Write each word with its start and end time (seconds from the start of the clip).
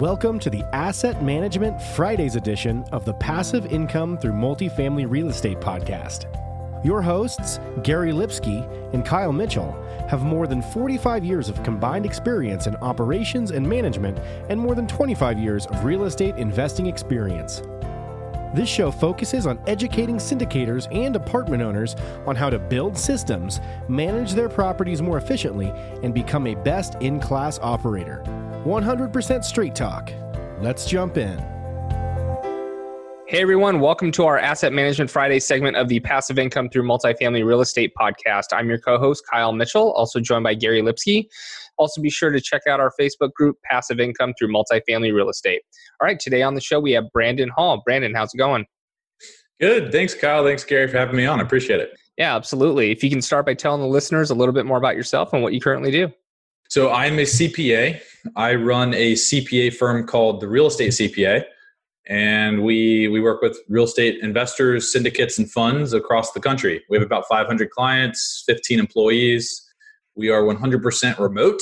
Welcome 0.00 0.38
to 0.40 0.50
the 0.50 0.62
Asset 0.74 1.22
Management 1.22 1.80
Fridays 1.80 2.36
edition 2.36 2.84
of 2.92 3.06
the 3.06 3.14
Passive 3.14 3.64
Income 3.72 4.18
Through 4.18 4.32
Multifamily 4.32 5.08
Real 5.08 5.30
Estate 5.30 5.58
podcast. 5.58 6.26
Your 6.84 7.00
hosts, 7.00 7.60
Gary 7.82 8.12
Lipsky 8.12 8.58
and 8.92 9.06
Kyle 9.06 9.32
Mitchell, 9.32 9.72
have 10.10 10.22
more 10.22 10.46
than 10.46 10.60
45 10.60 11.24
years 11.24 11.48
of 11.48 11.62
combined 11.62 12.04
experience 12.04 12.66
in 12.66 12.76
operations 12.76 13.52
and 13.52 13.66
management 13.66 14.18
and 14.50 14.60
more 14.60 14.74
than 14.74 14.86
25 14.86 15.38
years 15.38 15.64
of 15.64 15.82
real 15.82 16.04
estate 16.04 16.36
investing 16.36 16.88
experience. 16.88 17.62
This 18.54 18.68
show 18.68 18.90
focuses 18.90 19.46
on 19.46 19.58
educating 19.66 20.16
syndicators 20.16 20.94
and 20.94 21.16
apartment 21.16 21.62
owners 21.62 21.96
on 22.26 22.36
how 22.36 22.50
to 22.50 22.58
build 22.58 22.98
systems, 22.98 23.60
manage 23.88 24.34
their 24.34 24.50
properties 24.50 25.00
more 25.00 25.16
efficiently, 25.16 25.72
and 26.02 26.12
become 26.12 26.46
a 26.46 26.54
best 26.54 26.96
in 26.96 27.18
class 27.18 27.58
operator. 27.60 28.22
100% 28.66 29.44
straight 29.44 29.74
talk. 29.76 30.10
Let's 30.60 30.86
jump 30.86 31.16
in. 31.16 31.38
Hey 33.28 33.42
everyone, 33.42 33.80
welcome 33.80 34.10
to 34.12 34.24
our 34.24 34.38
Asset 34.38 34.72
Management 34.72 35.08
Friday 35.08 35.38
segment 35.38 35.76
of 35.76 35.88
the 35.88 36.00
Passive 36.00 36.38
Income 36.38 36.70
Through 36.70 36.82
Multifamily 36.82 37.44
Real 37.44 37.60
Estate 37.60 37.92
podcast. 38.00 38.46
I'm 38.52 38.68
your 38.68 38.78
co 38.78 38.98
host, 38.98 39.24
Kyle 39.30 39.52
Mitchell, 39.52 39.92
also 39.92 40.18
joined 40.18 40.42
by 40.42 40.54
Gary 40.54 40.82
Lipsky. 40.82 41.28
Also, 41.76 42.00
be 42.00 42.10
sure 42.10 42.30
to 42.30 42.40
check 42.40 42.62
out 42.68 42.80
our 42.80 42.92
Facebook 43.00 43.32
group, 43.34 43.56
Passive 43.70 44.00
Income 44.00 44.34
Through 44.38 44.52
Multifamily 44.52 45.14
Real 45.14 45.28
Estate. 45.28 45.62
All 46.00 46.06
right, 46.06 46.18
today 46.18 46.42
on 46.42 46.54
the 46.54 46.60
show, 46.60 46.80
we 46.80 46.92
have 46.92 47.04
Brandon 47.12 47.50
Hall. 47.50 47.82
Brandon, 47.84 48.14
how's 48.14 48.34
it 48.34 48.38
going? 48.38 48.64
Good. 49.60 49.92
Thanks, 49.92 50.14
Kyle. 50.14 50.44
Thanks, 50.44 50.64
Gary, 50.64 50.88
for 50.88 50.98
having 50.98 51.16
me 51.16 51.26
on. 51.26 51.40
I 51.40 51.42
appreciate 51.42 51.80
it. 51.80 51.96
Yeah, 52.18 52.34
absolutely. 52.34 52.90
If 52.90 53.04
you 53.04 53.10
can 53.10 53.22
start 53.22 53.46
by 53.46 53.54
telling 53.54 53.80
the 53.80 53.86
listeners 53.86 54.30
a 54.30 54.34
little 54.34 54.54
bit 54.54 54.66
more 54.66 54.78
about 54.78 54.96
yourself 54.96 55.32
and 55.32 55.42
what 55.42 55.52
you 55.52 55.60
currently 55.60 55.90
do. 55.90 56.10
So, 56.68 56.92
I'm 56.92 57.18
a 57.18 57.22
CPA. 57.22 58.00
I 58.34 58.54
run 58.54 58.94
a 58.94 59.14
CPA 59.14 59.74
firm 59.74 60.06
called 60.06 60.40
the 60.40 60.48
Real 60.48 60.66
Estate 60.66 60.92
CPA 60.92 61.44
and 62.08 62.62
we 62.62 63.08
we 63.08 63.20
work 63.20 63.42
with 63.42 63.58
real 63.68 63.84
estate 63.84 64.18
investors, 64.22 64.92
syndicates, 64.92 65.38
and 65.38 65.50
funds 65.50 65.92
across 65.92 66.32
the 66.32 66.40
country. 66.40 66.82
We 66.88 66.96
have 66.96 67.04
about 67.04 67.24
500 67.28 67.70
clients, 67.70 68.44
15 68.46 68.78
employees. 68.78 69.62
We 70.14 70.30
are 70.30 70.42
100% 70.42 71.18
remote, 71.18 71.60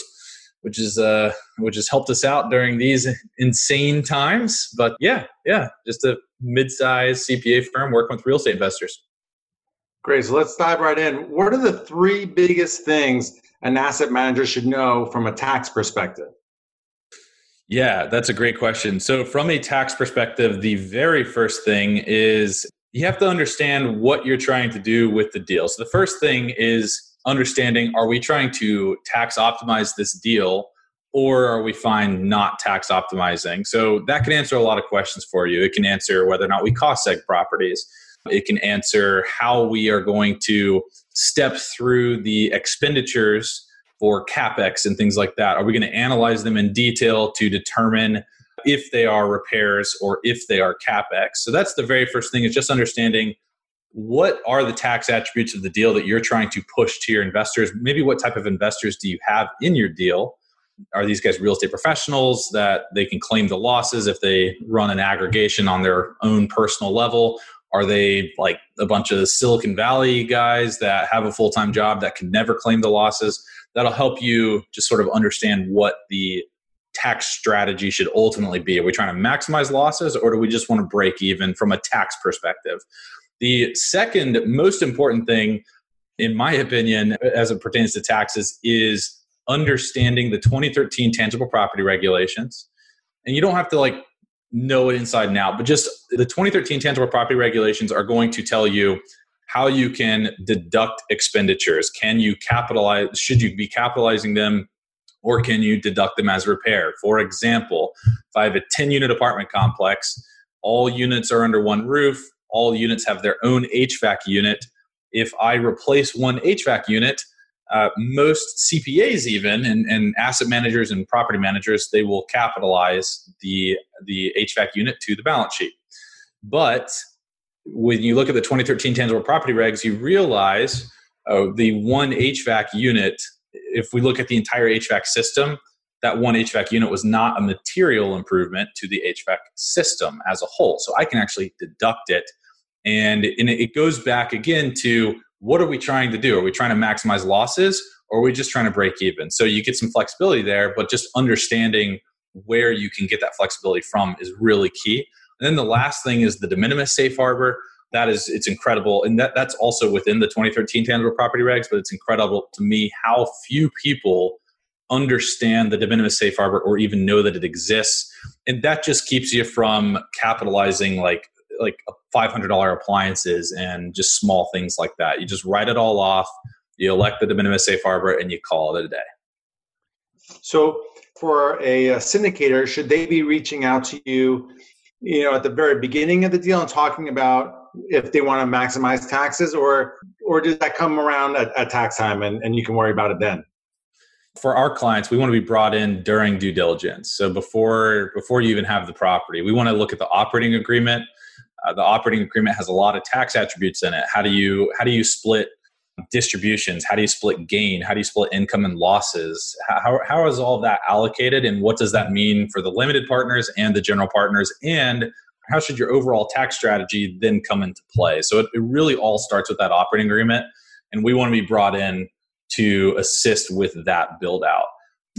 which 0.61 0.79
is 0.79 0.99
uh, 0.99 1.33
which 1.59 1.77
has 1.77 1.89
helped 1.89 2.11
us 2.11 2.25
out 2.25 2.51
during 2.51 2.79
these 2.79 3.09
insane 3.39 4.03
times. 4.03 4.69
But 4.77 4.97
yeah, 5.01 5.27
yeah, 5.47 5.69
just 5.87 6.05
a 6.05 6.19
mid-sized 6.41 7.29
CPA 7.29 7.67
firm 7.73 7.93
working 7.93 8.17
with 8.17 8.27
real 8.27 8.37
estate 8.37 8.55
investors. 8.55 9.03
Great. 10.03 10.27
So 10.27 10.35
let's 10.35 10.55
dive 10.57 10.81
right 10.81 10.99
in. 10.99 11.31
What 11.31 11.55
are 11.55 11.63
the 11.63 11.73
three 11.73 12.27
biggest 12.27 12.85
things 12.85 13.41
an 13.65 13.79
asset 13.79 14.13
manager 14.13 14.47
should 14.47 14.67
know 14.67 15.07
from 15.07 15.27
a 15.27 15.33
tax 15.33 15.69
perspective? 15.69 16.29
Yeah, 17.67 18.07
that's 18.07 18.29
a 18.29 18.35
great 18.35 18.59
question. 18.59 19.01
So, 19.01 19.25
from 19.25 19.49
a 19.51 19.59
tax 19.59 19.95
perspective, 19.95 20.61
the 20.61 20.75
very 20.75 21.25
first 21.25 21.65
thing 21.65 21.97
is 21.97 22.67
you 22.93 23.05
have 23.07 23.19
to 23.19 23.29
understand 23.29 24.01
what 24.01 24.27
you're 24.27 24.37
trying 24.37 24.71
to 24.71 24.79
do 24.79 25.11
with 25.11 25.33
the 25.33 25.41
deal. 25.41 25.67
So, 25.69 25.83
the 25.83 25.89
first 25.91 26.21
thing 26.21 26.51
is 26.51 27.01
understanding 27.27 27.93
are 27.97 28.07
we 28.07 28.21
trying 28.21 28.51
to 28.53 28.99
tax 29.07 29.39
optimize 29.39 29.95
this 29.97 30.13
deal 30.13 30.67
or 31.15 31.47
are 31.47 31.63
we 31.63 31.73
fine 31.73 32.29
not 32.29 32.59
tax 32.59 32.89
optimizing? 32.89 33.67
So, 33.67 34.05
that 34.09 34.25
can 34.25 34.35
answer 34.35 34.57
a 34.57 34.63
lot 34.63 34.77
of 34.77 34.85
questions 34.85 35.25
for 35.25 35.47
you. 35.47 35.63
It 35.63 35.73
can 35.73 35.87
answer 35.87 36.27
whether 36.27 36.45
or 36.45 36.49
not 36.49 36.63
we 36.63 36.71
cost 36.71 37.07
seg 37.07 37.25
properties, 37.25 37.83
it 38.31 38.47
can 38.47 38.59
answer 38.59 39.25
how 39.39 39.65
we 39.65 39.91
are 39.91 40.01
going 40.01 40.39
to 40.45 40.83
step 41.15 41.57
through 41.57 42.23
the 42.23 42.53
expenditures 42.53 43.67
for 43.99 44.25
capex 44.27 44.85
and 44.85 44.97
things 44.97 45.17
like 45.17 45.37
that? 45.37 45.57
Are 45.57 45.65
we 45.65 45.73
going 45.73 45.83
to 45.83 45.95
analyze 45.95 46.45
them 46.45 46.57
in 46.57 46.73
detail 46.73 47.33
to 47.33 47.49
determine 47.49 48.25
if 48.65 48.91
they 48.91 49.07
are 49.07 49.29
repairs 49.29 49.97
or 50.01 50.21
if 50.23 50.47
they 50.49 50.61
are 50.61 50.77
capex? 50.87 51.37
So 51.37 51.51
that's 51.53 51.75
the 51.75 51.83
very 51.83 52.07
first 52.07 52.33
thing 52.33 52.45
is 52.45 52.55
just 52.55 52.71
understanding 52.71 53.35
what 53.91 54.41
are 54.45 54.65
the 54.65 54.73
tax 54.73 55.09
attributes 55.09 55.55
of 55.55 55.63
the 55.63 55.71
deal 55.71 55.95
that 55.95 56.05
you're 56.05 56.19
trying 56.19 56.51
to 56.51 56.63
push 56.75 56.99
to 57.01 57.13
your 57.13 57.23
investors? 57.23 57.71
Maybe 57.81 58.03
what 58.03 58.19
type 58.19 58.37
of 58.37 58.47
investors 58.47 58.97
do 58.97 59.09
you 59.09 59.19
have 59.25 59.49
in 59.61 59.77
your 59.77 59.89
deal? 59.89 60.35
Are 60.93 61.07
these 61.07 61.21
guys 61.21 61.39
real 61.39 61.53
estate 61.53 61.71
professionals 61.71 62.51
that 62.53 62.87
they 62.93 63.07
can 63.07 63.21
claim 63.21 63.47
the 63.47 63.57
losses 63.57 64.09
if 64.09 64.21
they 64.21 64.57
run 64.67 64.91
an 64.91 64.99
aggregation 64.99 65.69
on 65.69 65.83
their 65.83 66.15
own 66.23 66.49
personal 66.49 66.93
level? 66.93 67.39
Are 67.75 67.85
they 67.85 68.33
like 68.39 68.59
a 68.79 68.87
bunch 68.87 69.11
of 69.11 69.29
Silicon 69.29 69.77
Valley 69.77 70.25
guys 70.25 70.79
that 70.79 71.09
have 71.11 71.27
a 71.27 71.33
full 71.33 71.51
time 71.51 71.73
job 71.73 72.01
that 72.01 72.15
can 72.15 72.31
never 72.31 72.55
claim 72.55 72.81
the 72.81 72.89
losses? 72.89 73.45
that'll 73.75 73.93
help 73.93 74.23
you 74.23 74.63
just 74.73 74.89
sort 74.89 75.01
of 75.01 75.11
understand 75.11 75.71
what 75.71 75.97
the 76.09 76.45
tax 76.95 77.27
strategy 77.27 77.91
should 77.91 78.09
ultimately 78.15 78.61
be. 78.61 78.79
Are 78.79 78.83
we 78.83 78.93
trying 78.93 79.15
to 79.15 79.21
maximize 79.21 79.71
losses 79.71 80.15
or 80.17 80.33
do 80.33 80.39
we 80.39 80.49
just 80.49 80.69
want 80.69 80.81
to 80.81 80.87
break 80.87 81.21
even 81.21 81.55
from 81.55 81.73
a 81.73 81.79
tax 81.79 82.17
perspective? 82.23 82.79
The 83.41 83.75
second 83.75 84.41
most 84.47 84.81
important 84.81 85.27
thing, 85.27 85.65
in 86.19 86.37
my 86.37 86.53
opinion, 86.53 87.17
as 87.35 87.51
it 87.51 87.61
pertains 87.61 87.93
to 87.93 88.01
taxes, 88.01 88.59
is 88.63 89.21
understanding 89.49 90.31
the 90.31 90.39
2013 90.39 91.13
tangible 91.13 91.49
property 91.49 91.83
regulations. 91.83 92.69
And 93.27 93.35
you 93.35 93.43
don't 93.43 93.57
have 93.57 93.69
to 93.71 93.81
like 93.81 93.97
know 94.55 94.89
it 94.89 94.95
inside 94.95 95.29
and 95.29 95.37
out, 95.37 95.59
but 95.59 95.67
just 95.67 95.91
the 96.11 96.25
2013 96.25 96.81
tangible 96.81 97.09
property 97.09 97.35
regulations 97.35 97.91
are 97.91 98.05
going 98.05 98.31
to 98.31 98.43
tell 98.43 98.67
you 98.67 99.01
how 99.47 99.67
you 99.67 99.91
can 99.91 100.31
deduct 100.45 101.03
expenditures. 101.11 101.91
Can 101.91 102.21
you 102.21 102.37
capitalize? 102.37 103.19
Should 103.19 103.43
you 103.43 103.55
be 103.55 103.67
capitalizing 103.67 104.35
them 104.35 104.69
or 105.23 105.43
can 105.43 105.63
you 105.63 105.81
deduct 105.81 106.17
them 106.17 106.29
as 106.29 106.47
repair? 106.47 106.95
For 107.03 107.19
example, 107.19 107.93
if 108.07 108.37
I 108.37 108.45
have 108.45 108.55
a 108.55 108.63
10 108.71 108.93
unit 108.93 109.11
apartment 109.11 109.51
complex, 109.51 110.25
all 110.63 110.89
units 110.89 111.33
are 111.33 111.45
under 111.45 111.61
one 111.61 111.87
roof, 111.87 112.25
all 112.49 112.75
units 112.75 113.05
have 113.07 113.23
their 113.23 113.37
own 113.45 113.65
HVAC 113.75 114.19
unit. 114.27 114.65
If 115.13 115.33
I 115.41 115.55
replace 115.55 116.15
one 116.15 116.39
HVAC 116.41 116.89
unit, 116.89 117.23
uh, 117.73 117.89
most 117.97 118.71
CPAs 118.71 119.27
even 119.27 119.65
and, 119.65 119.87
and 119.87 120.15
asset 120.19 120.49
managers 120.49 120.91
and 120.91 121.09
property 121.09 121.39
managers 121.39 121.89
they 121.93 122.03
will 122.03 122.25
capitalize 122.25 123.29
the 123.41 123.77
the 124.05 124.35
HVAC 124.39 124.69
unit 124.75 124.97
to 125.01 125.17
the 125.17 125.23
balance 125.23 125.55
sheet. 125.55 125.73
But 126.43 126.91
when 127.65 128.03
you 128.03 128.15
look 128.15 128.29
at 128.29 128.35
the 128.35 128.41
2013 128.41 128.95
tangible 128.95 129.23
property 129.23 129.53
regs, 129.53 129.85
you 129.85 129.95
realize 129.95 130.91
uh, 131.27 131.47
the 131.55 131.83
one 131.83 132.11
HVAC 132.11 132.67
unit, 132.75 133.21
if 133.53 133.93
we 133.93 134.01
look 134.01 134.21
at 134.21 134.29
the 134.29 134.37
entire 134.37 134.69
HVAC 134.69 135.07
system, 135.07 135.59
that 136.03 136.19
one 136.19 136.35
HVAC 136.35 136.71
unit 136.71 136.91
was 136.91 137.05
not 137.05 137.39
a 137.39 137.41
material 137.41 138.15
improvement 138.15 138.69
to 138.77 138.87
the 138.87 139.03
HVAC 139.07 139.39
system 139.55 140.21
as 140.31 140.43
a 140.43 140.47
whole. 140.47 140.79
So 140.79 140.93
I 140.99 141.07
can 141.07 141.19
actually 141.19 141.55
deduct 141.59 142.11
it. 142.11 142.25
And, 142.85 143.25
and 143.25 143.49
it 143.49 143.75
goes 143.75 143.99
back 143.99 144.35
again 144.35 144.75
to 144.83 145.19
what 145.45 145.61
are 145.61 145.67
we 145.67 145.77
trying 145.77 146.11
to 146.11 146.17
do? 146.17 146.39
Are 146.39 146.43
we 146.43 146.51
trying 146.51 146.71
to 146.71 146.87
maximize 146.87 147.27
losses 147.27 147.83
or 148.09 148.19
are 148.19 148.23
we 148.23 148.33
just 148.33 148.51
trying 148.51 148.65
to 148.65 148.71
break 148.71 148.95
even? 149.03 149.31
So 149.31 149.45
you 149.45 149.63
get 149.63 149.77
some 149.77 149.91
flexibility 149.91 150.41
there, 150.41 150.73
but 150.75 150.89
just 150.89 151.07
understanding 151.15 151.99
where 152.33 152.73
you 152.73 152.89
can 152.89 153.07
get 153.07 153.21
that 153.21 153.35
flexibility 153.37 153.83
from 153.83 154.17
is 154.19 154.33
really 154.41 154.71
key. 154.71 155.07
And 155.39 155.47
then 155.47 155.57
the 155.57 155.65
last 155.65 156.03
thing 156.03 156.23
is 156.23 156.39
the 156.39 156.47
de 156.47 156.57
minimis 156.57 156.97
safe 156.97 157.19
harbor. 157.19 157.59
That 157.93 158.09
is, 158.09 158.27
it's 158.27 158.49
incredible. 158.49 159.05
And 159.05 159.19
that, 159.21 159.35
that's 159.35 159.55
also 159.57 159.93
within 159.93 160.21
the 160.21 160.29
2013 160.29 160.87
tangible 160.87 161.15
property 161.15 161.45
regs, 161.45 161.67
but 161.71 161.79
it's 161.79 161.93
incredible 161.93 162.49
to 162.55 162.63
me 162.63 162.91
how 163.05 163.29
few 163.47 163.71
people 163.83 164.39
understand 164.91 165.71
the 165.71 165.77
de 165.77 165.87
minimis 165.87 166.19
safe 166.19 166.39
harbor 166.39 166.59
or 166.59 166.79
even 166.79 167.05
know 167.05 167.21
that 167.21 167.37
it 167.37 167.45
exists. 167.45 168.11
And 168.47 168.63
that 168.63 168.83
just 168.83 169.07
keeps 169.07 169.31
you 169.35 169.45
from 169.45 169.99
capitalizing 170.19 170.97
like 170.97 171.29
like 171.61 171.77
uh, 171.89 171.93
$500 172.15 172.73
appliances 172.73 173.53
and 173.53 173.95
just 173.95 174.19
small 174.19 174.51
things 174.53 174.77
like 174.79 174.93
that. 174.99 175.21
You 175.21 175.27
just 175.27 175.45
write 175.45 175.69
it 175.69 175.77
all 175.77 175.99
off, 175.99 176.29
you 176.77 176.93
elect 176.93 177.21
the 177.21 177.27
de 177.27 177.35
minimis 177.35 177.67
safe 177.67 177.83
harbor, 177.83 178.13
and 178.13 178.31
you 178.31 178.41
call 178.41 178.77
it 178.77 178.85
a 178.85 178.89
day. 178.89 178.97
So, 180.43 180.83
for 181.19 181.63
a, 181.63 181.89
a 181.89 181.97
syndicator, 181.97 182.67
should 182.67 182.89
they 182.89 183.07
be 183.07 183.23
reaching 183.23 183.65
out 183.65 183.85
to 183.85 184.01
you 184.05 184.49
you 185.05 185.23
know, 185.23 185.35
at 185.35 185.43
the 185.43 185.51
very 185.51 185.79
beginning 185.79 186.25
of 186.25 186.33
the 186.33 186.39
deal 186.39 186.61
and 186.61 186.69
talking 186.69 187.09
about 187.09 187.69
if 187.89 188.11
they 188.11 188.23
want 188.23 188.41
to 188.41 188.57
maximize 188.57 189.09
taxes 189.09 189.55
or 189.55 189.99
or 190.25 190.41
does 190.41 190.57
that 190.59 190.75
come 190.75 190.99
around 190.99 191.37
at, 191.37 191.55
at 191.59 191.69
tax 191.69 191.99
time 191.99 192.23
and, 192.23 192.43
and 192.43 192.57
you 192.57 192.65
can 192.65 192.75
worry 192.75 192.91
about 192.91 193.11
it 193.11 193.19
then? 193.21 193.45
For 194.41 194.57
our 194.57 194.75
clients, 194.75 195.11
we 195.11 195.19
want 195.19 195.29
to 195.29 195.39
be 195.39 195.45
brought 195.45 195.75
in 195.75 196.03
during 196.03 196.39
due 196.39 196.53
diligence. 196.53 197.13
So 197.13 197.31
before 197.31 198.13
before 198.15 198.41
you 198.41 198.49
even 198.49 198.65
have 198.65 198.87
the 198.87 198.95
property, 198.95 199.43
we 199.43 199.53
want 199.53 199.69
to 199.69 199.75
look 199.75 199.93
at 199.93 199.99
the 199.99 200.09
operating 200.09 200.55
agreement. 200.55 201.05
Uh, 201.67 201.73
the 201.73 201.83
operating 201.83 202.23
agreement 202.25 202.57
has 202.57 202.69
a 202.69 202.73
lot 202.73 202.97
of 202.97 203.03
tax 203.05 203.35
attributes 203.35 203.83
in 203.83 203.95
it. 203.95 204.05
How 204.13 204.23
do 204.23 204.31
you 204.31 204.73
how 204.79 204.85
do 204.85 204.91
you 204.91 205.05
split 205.05 205.49
distributions? 206.11 206.85
How 206.85 206.97
do 206.97 207.03
you 207.03 207.09
split 207.09 207.47
gain? 207.47 207.81
How 207.83 207.95
do 207.95 208.01
you 208.01 208.05
split 208.05 208.33
income 208.33 208.65
and 208.65 208.77
losses? 208.79 209.57
How, 209.69 210.01
how 210.07 210.27
is 210.27 210.39
all 210.39 210.61
that 210.61 210.81
allocated? 210.89 211.45
And 211.45 211.63
what 211.63 211.77
does 211.77 211.93
that 211.93 212.11
mean 212.11 212.49
for 212.51 212.61
the 212.61 212.71
limited 212.71 213.07
partners 213.07 213.51
and 213.57 213.75
the 213.77 213.81
general 213.81 214.09
partners? 214.13 214.53
And 214.63 215.13
how 215.51 215.61
should 215.61 215.79
your 215.79 215.93
overall 215.93 216.27
tax 216.27 216.57
strategy 216.57 217.17
then 217.21 217.41
come 217.41 217.63
into 217.63 217.83
play? 217.95 218.23
So 218.23 218.41
it, 218.41 218.47
it 218.55 218.63
really 218.63 218.97
all 218.97 219.19
starts 219.19 219.49
with 219.49 219.59
that 219.59 219.71
operating 219.71 220.11
agreement. 220.11 220.47
And 220.93 221.05
we 221.05 221.15
want 221.15 221.33
to 221.33 221.41
be 221.41 221.47
brought 221.47 221.77
in 221.77 222.09
to 222.53 222.95
assist 222.97 223.55
with 223.55 223.85
that 223.85 224.21
build 224.21 224.45
out. 224.45 224.67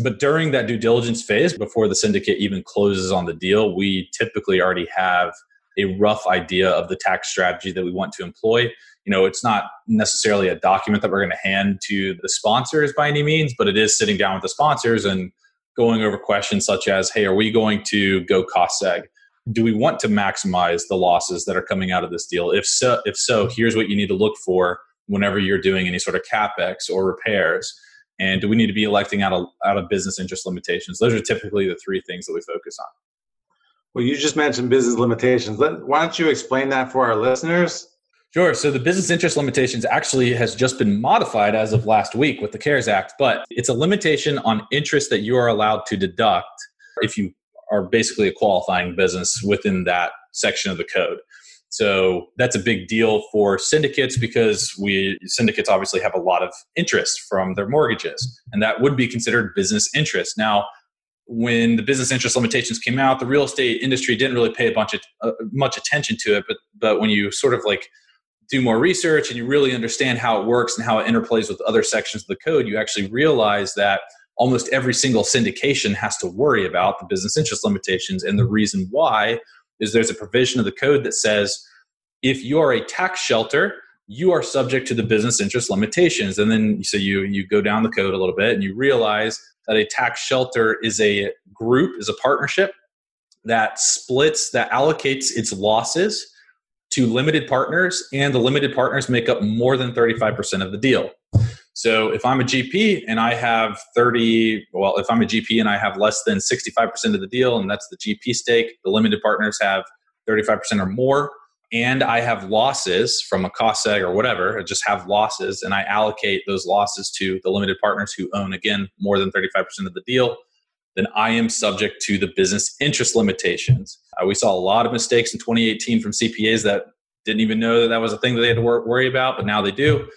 But 0.04 0.20
during 0.20 0.52
that 0.52 0.68
due 0.68 0.78
diligence 0.78 1.24
phase, 1.24 1.58
before 1.58 1.88
the 1.88 1.96
syndicate 1.96 2.38
even 2.38 2.64
closes 2.64 3.12
on 3.12 3.26
the 3.26 3.34
deal, 3.34 3.76
we 3.76 4.10
typically 4.18 4.62
already 4.62 4.88
have 4.94 5.34
a 5.78 5.86
rough 5.98 6.26
idea 6.28 6.70
of 6.70 6.90
the 6.90 6.96
tax 6.96 7.30
strategy 7.30 7.72
that 7.72 7.84
we 7.84 7.92
want 7.92 8.14
to 8.14 8.24
employ. 8.24 8.72
You 9.06 9.12
know, 9.12 9.26
it's 9.26 9.44
not 9.44 9.66
necessarily 9.88 10.48
a 10.48 10.56
document 10.56 11.02
that 11.02 11.12
we're 11.12 11.20
going 11.20 11.30
to 11.32 11.48
hand 11.48 11.80
to 11.88 12.16
the 12.22 12.30
sponsors 12.30 12.94
by 12.94 13.08
any 13.08 13.24
means, 13.24 13.54
but 13.58 13.68
it 13.68 13.78
is 13.78 13.98
sitting 13.98 14.18
down 14.18 14.36
with 14.36 14.42
the 14.42 14.50
sponsors 14.50 15.06
and 15.06 15.32
going 15.76 16.02
over 16.02 16.18
questions 16.18 16.66
such 16.66 16.88
as, 16.88 17.12
hey, 17.12 17.26
are 17.26 17.36
we 17.36 17.52
going 17.52 17.84
to 17.84 18.24
go 18.26 18.44
cost 18.44 18.82
seg? 18.82 19.04
Do 19.52 19.64
we 19.64 19.74
want 19.74 20.00
to 20.00 20.08
maximize 20.08 20.84
the 20.90 20.96
losses 20.96 21.46
that 21.46 21.56
are 21.56 21.62
coming 21.62 21.92
out 21.92 22.04
of 22.04 22.12
this 22.12 22.26
deal? 22.26 22.50
If 22.50 22.66
so, 22.66 23.02
if 23.06 23.16
so, 23.16 23.48
here's 23.48 23.76
what 23.76 23.90
you 23.90 23.96
need 23.96 24.08
to 24.08 24.16
look 24.16 24.38
for 24.44 24.80
whenever 25.08 25.38
you're 25.38 25.62
doing 25.62 25.88
any 25.88 26.00
sort 26.00 26.16
of 26.16 26.24
capex 26.24 26.90
or 26.92 27.06
repairs. 27.06 27.80
And 28.18 28.42
do 28.42 28.48
we 28.48 28.56
need 28.56 28.68
to 28.68 28.74
be 28.74 28.86
electing 28.86 29.22
out 29.22 29.34
of 29.34 29.48
out 29.66 29.78
of 29.78 29.90
business 29.90 30.20
interest 30.20 30.46
limitations? 30.46 31.00
Those 31.00 31.14
are 31.14 31.22
typically 31.22 31.68
the 31.68 31.76
three 31.76 32.02
things 32.08 32.26
that 32.26 32.34
we 32.34 32.42
focus 32.42 32.78
on. 32.80 32.88
Well, 33.96 34.04
you 34.04 34.18
just 34.18 34.36
mentioned 34.36 34.70
business 34.70 34.98
limitations. 34.98 35.58
Why 35.58 36.02
don't 36.02 36.20
you 36.20 36.28
explain 36.30 36.68
that 36.70 36.92
for 36.92 37.06
our 37.06 37.16
listeners? 37.16 37.88
Sure. 38.34 38.54
So 38.54 38.70
the 38.70 38.80
business 38.80 39.10
interest 39.10 39.38
limitations 39.38 39.86
actually 39.86 40.34
has 40.34 40.54
just 40.54 40.78
been 40.78 41.00
modified 41.00 41.56
as 41.56 41.72
of 41.72 41.86
last 41.86 42.14
week 42.14 42.42
with 42.42 42.52
the 42.52 42.58
CARES 42.58 42.90
Act, 42.90 43.14
but 43.18 43.46
it's 43.50 43.70
a 43.70 43.74
limitation 43.74 44.38
on 44.40 44.68
interest 44.70 45.10
that 45.12 45.22
you 45.22 45.38
are 45.38 45.48
allowed 45.48 45.86
to 45.86 45.96
deduct 45.96 46.46
if 47.02 47.18
you 47.18 47.32
are 47.72 47.84
basically 47.84 48.28
a 48.28 48.34
qualifying 48.34 48.98
business 48.98 49.42
within 49.42 49.86
that 49.86 50.12
section 50.34 50.70
of 50.70 50.78
the 50.78 50.84
code. 50.84 51.20
So 51.70 52.28
that's 52.38 52.56
a 52.56 52.60
big 52.60 52.90
deal 52.90 53.24
for 53.32 53.58
syndicates 53.58 54.18
because 54.18 54.74
we 54.78 55.18
syndicates 55.24 55.70
obviously 55.70 56.02
have 56.02 56.14
a 56.14 56.20
lot 56.20 56.44
of 56.44 56.54
interest 56.76 57.22
from 57.30 57.54
their 57.54 57.70
mortgages, 57.70 58.42
and 58.52 58.62
that 58.62 58.82
would 58.82 58.98
be 58.98 59.08
considered 59.08 59.56
business 59.56 59.90
interest. 59.96 60.38
Now, 60.38 60.66
when 61.28 61.76
the 61.76 61.84
business 61.84 62.12
interest 62.12 62.36
limitations 62.36 62.80
came 62.80 63.00
out, 63.00 63.20
the 63.20 63.26
real 63.26 63.44
estate 63.44 63.82
industry 63.82 64.16
didn't 64.16 64.36
really 64.36 64.54
pay 64.54 64.68
a 64.68 64.74
bunch 64.74 64.94
of 64.94 65.02
uh, 65.22 65.32
much 65.52 65.78
attention 65.78 66.18
to 66.22 66.38
it. 66.38 66.46
But 66.48 66.58
but 66.80 67.00
when 67.00 67.10
you 67.10 67.32
sort 67.32 67.54
of 67.54 67.62
like 67.66 67.90
do 68.50 68.62
more 68.62 68.78
research 68.78 69.30
and 69.30 69.38
you 69.38 69.46
really 69.46 69.74
understand 69.74 70.20
how 70.20 70.40
it 70.40 70.46
works 70.46 70.78
and 70.78 70.86
how 70.86 71.00
it 71.00 71.08
interplays 71.08 71.50
with 71.50 71.60
other 71.62 71.82
sections 71.82 72.24
of 72.24 72.28
the 72.28 72.36
code, 72.36 72.68
you 72.68 72.78
actually 72.78 73.10
realize 73.10 73.74
that 73.74 74.02
almost 74.38 74.70
every 74.70 74.94
single 74.94 75.24
syndication 75.24 75.96
has 75.96 76.18
to 76.18 76.28
worry 76.28 76.66
about 76.66 77.00
the 77.00 77.06
business 77.06 77.38
interest 77.38 77.64
limitations. 77.64 78.24
And 78.24 78.38
the 78.38 78.46
reason 78.46 78.88
why 78.92 79.40
is 79.80 79.94
there's 79.94 80.10
a 80.10 80.16
provision 80.16 80.60
of 80.60 80.66
the 80.66 80.72
code 80.72 81.04
that 81.04 81.14
says 81.14 81.66
if 82.22 82.44
you 82.44 82.60
are 82.60 82.72
a 82.72 82.84
tax 82.84 83.20
shelter, 83.20 83.76
you 84.08 84.32
are 84.32 84.44
subject 84.44 84.88
to 84.88 84.94
the 84.94 85.04
business 85.04 85.42
interest 85.42 85.70
limitations. 85.72 86.38
And 86.38 86.52
then 86.52 86.84
so 86.84 86.98
you 86.98 87.22
you 87.22 87.48
go 87.48 87.62
down 87.62 87.84
the 87.84 87.90
code 87.90 88.14
a 88.14 88.18
little 88.18 88.36
bit 88.36 88.54
and 88.54 88.64
you 88.64 88.76
realize 88.76 89.40
that 89.68 89.78
a 89.78 89.86
tax 89.86 90.22
shelter 90.22 90.78
is 90.82 91.00
a 91.02 91.32
group, 91.54 92.00
is 92.00 92.10
a 92.10 92.14
partnership 92.14 92.74
that 93.44 93.80
splits, 93.80 94.52
that 94.52 94.70
allocates 94.72 95.36
its 95.36 95.54
losses 95.54 96.32
to 96.92 97.06
limited 97.06 97.48
partners, 97.48 98.08
and 98.14 98.34
the 98.34 98.40
limited 98.40 98.74
partners 98.74 99.10
make 99.10 99.28
up 99.28 99.42
more 99.42 99.78
than 99.78 99.92
35% 99.92 100.66
of 100.66 100.72
the 100.72 100.78
deal. 100.78 101.12
So 101.74 102.10
if 102.10 102.26
I'm 102.26 102.40
a 102.40 102.44
GP 102.44 103.04
and 103.08 103.20
I 103.20 103.34
have 103.34 103.78
30, 103.96 104.66
well, 104.72 104.96
if 104.96 105.08
I'm 105.10 105.22
a 105.22 105.26
GP 105.26 105.60
and 105.60 105.68
I 105.68 105.78
have 105.78 105.98
less 105.98 106.24
than 106.24 106.38
65% 106.38 107.14
of 107.14 107.20
the 107.20 107.28
deal, 107.28 107.58
and 107.58 107.70
that's 107.70 107.88
the 107.90 107.98
GP 107.98 108.34
stake, 108.34 108.78
the 108.86 108.92
limited 108.92 109.22
partners 109.22 109.60
have 109.62 109.84
35% 110.30 110.82
or 110.82 110.86
more, 110.86 111.32
and 111.72 112.04
I 112.04 112.20
have 112.22 112.50
losses 112.50 113.22
from 113.22 113.46
a 113.46 113.50
cost 113.50 113.86
seg 113.86 114.02
or 114.02 114.12
whatever, 114.12 114.60
I 114.60 114.64
just 114.64 114.86
have 114.88 115.08
losses, 115.08 115.64
and 115.64 115.74
I 115.74 115.84
allocate 115.84 116.44
those 116.48 116.66
losses 116.66 117.12
to 117.18 117.40
the 117.44 117.50
limited 117.50 117.78
partners 117.82 118.14
who 118.14 118.30
own, 118.34 118.54
again, 118.54 118.90
more 119.00 119.20
than 119.20 119.32
35% 119.32 119.66
of 119.86 119.94
the 119.94 120.02
deal, 120.06 120.38
then 120.96 121.08
I 121.16 121.32
am 121.32 121.50
subject 121.50 122.02
to 122.04 122.18
the 122.18 122.32
business 122.36 122.76
interest 122.80 123.16
limitations. 123.16 124.00
Uh, 124.22 124.26
we 124.26 124.36
saw 124.36 124.54
a 124.54 124.56
lot 124.56 124.86
of 124.86 124.94
mistakes 124.94 125.34
in 125.34 125.40
2018 125.40 126.02
from 126.02 126.12
CPAs 126.12 126.64
that 126.64 126.86
didn't 127.26 127.42
even 127.42 127.60
know 127.60 127.82
that 127.82 127.88
that 127.90 127.98
was 127.98 128.14
a 128.14 128.18
thing 128.18 128.36
that 128.36 128.42
they 128.42 128.48
had 128.48 128.58
to 128.58 128.62
wor- 128.62 128.88
worry 128.88 129.08
about, 129.08 129.38
but 129.38 129.46
now 129.46 129.62
they 129.62 129.72
do. 129.72 130.08